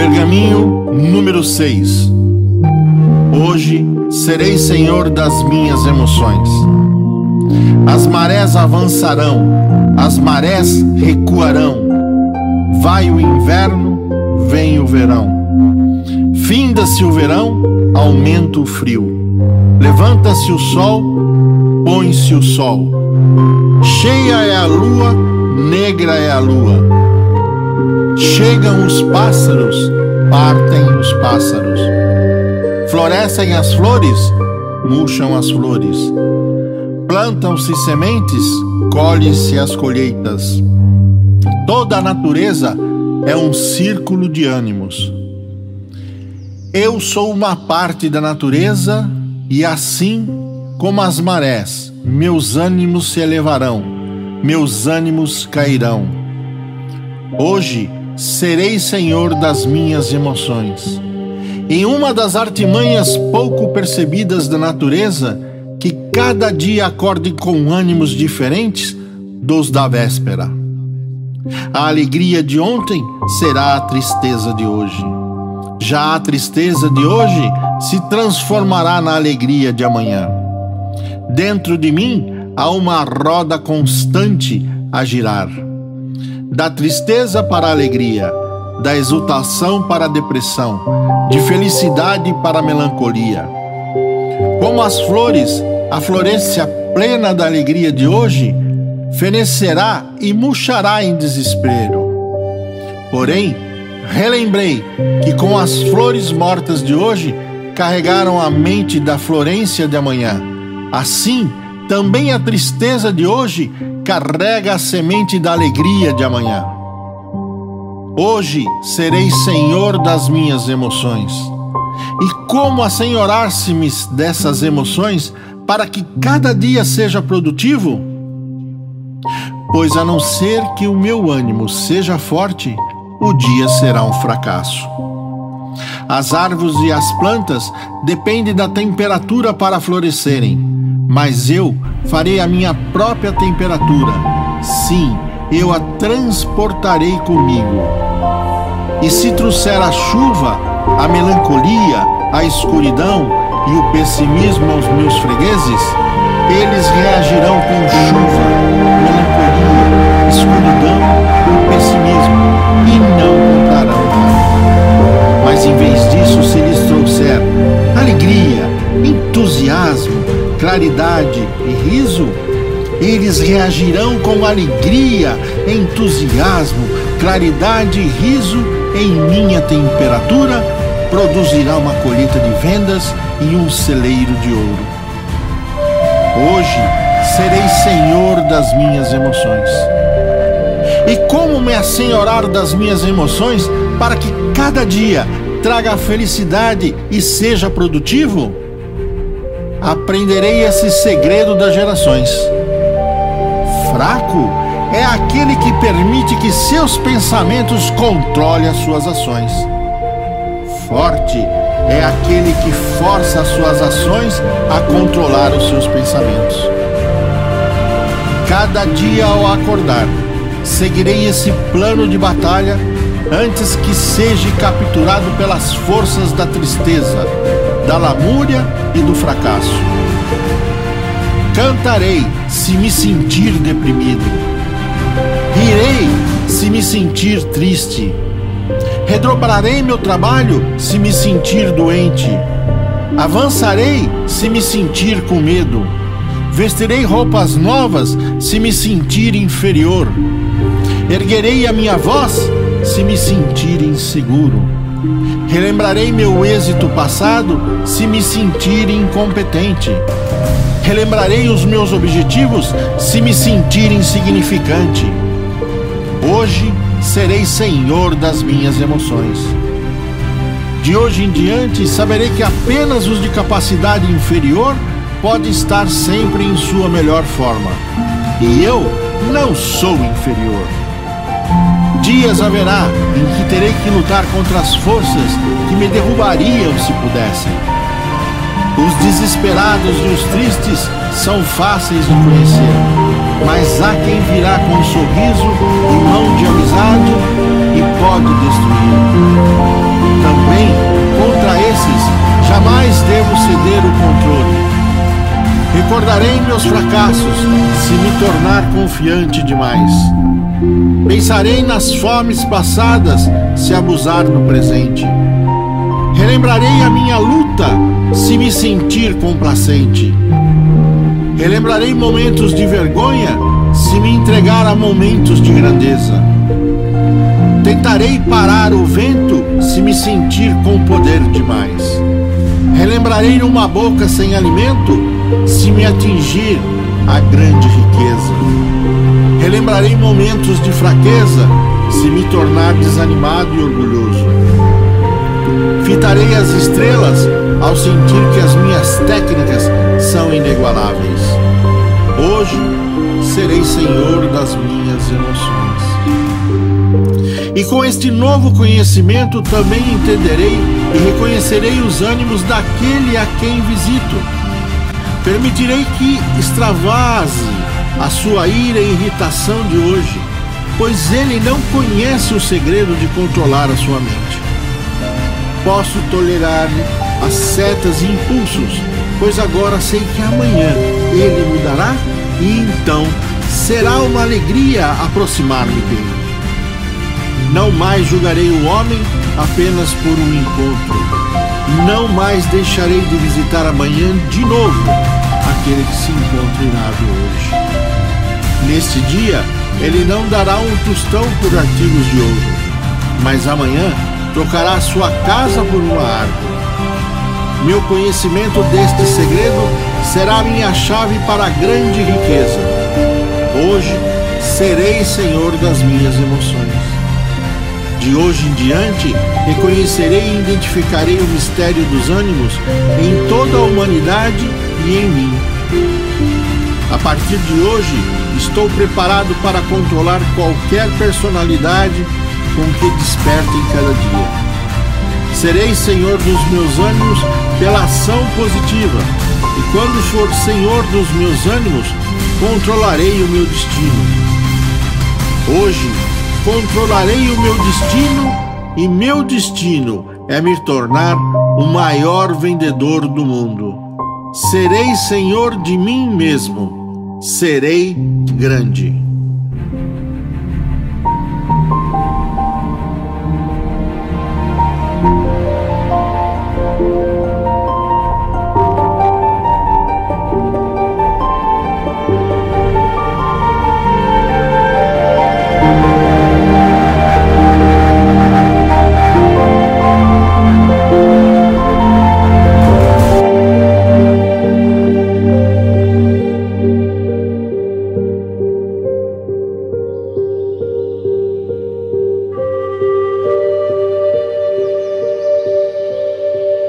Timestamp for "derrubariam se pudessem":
285.88-287.52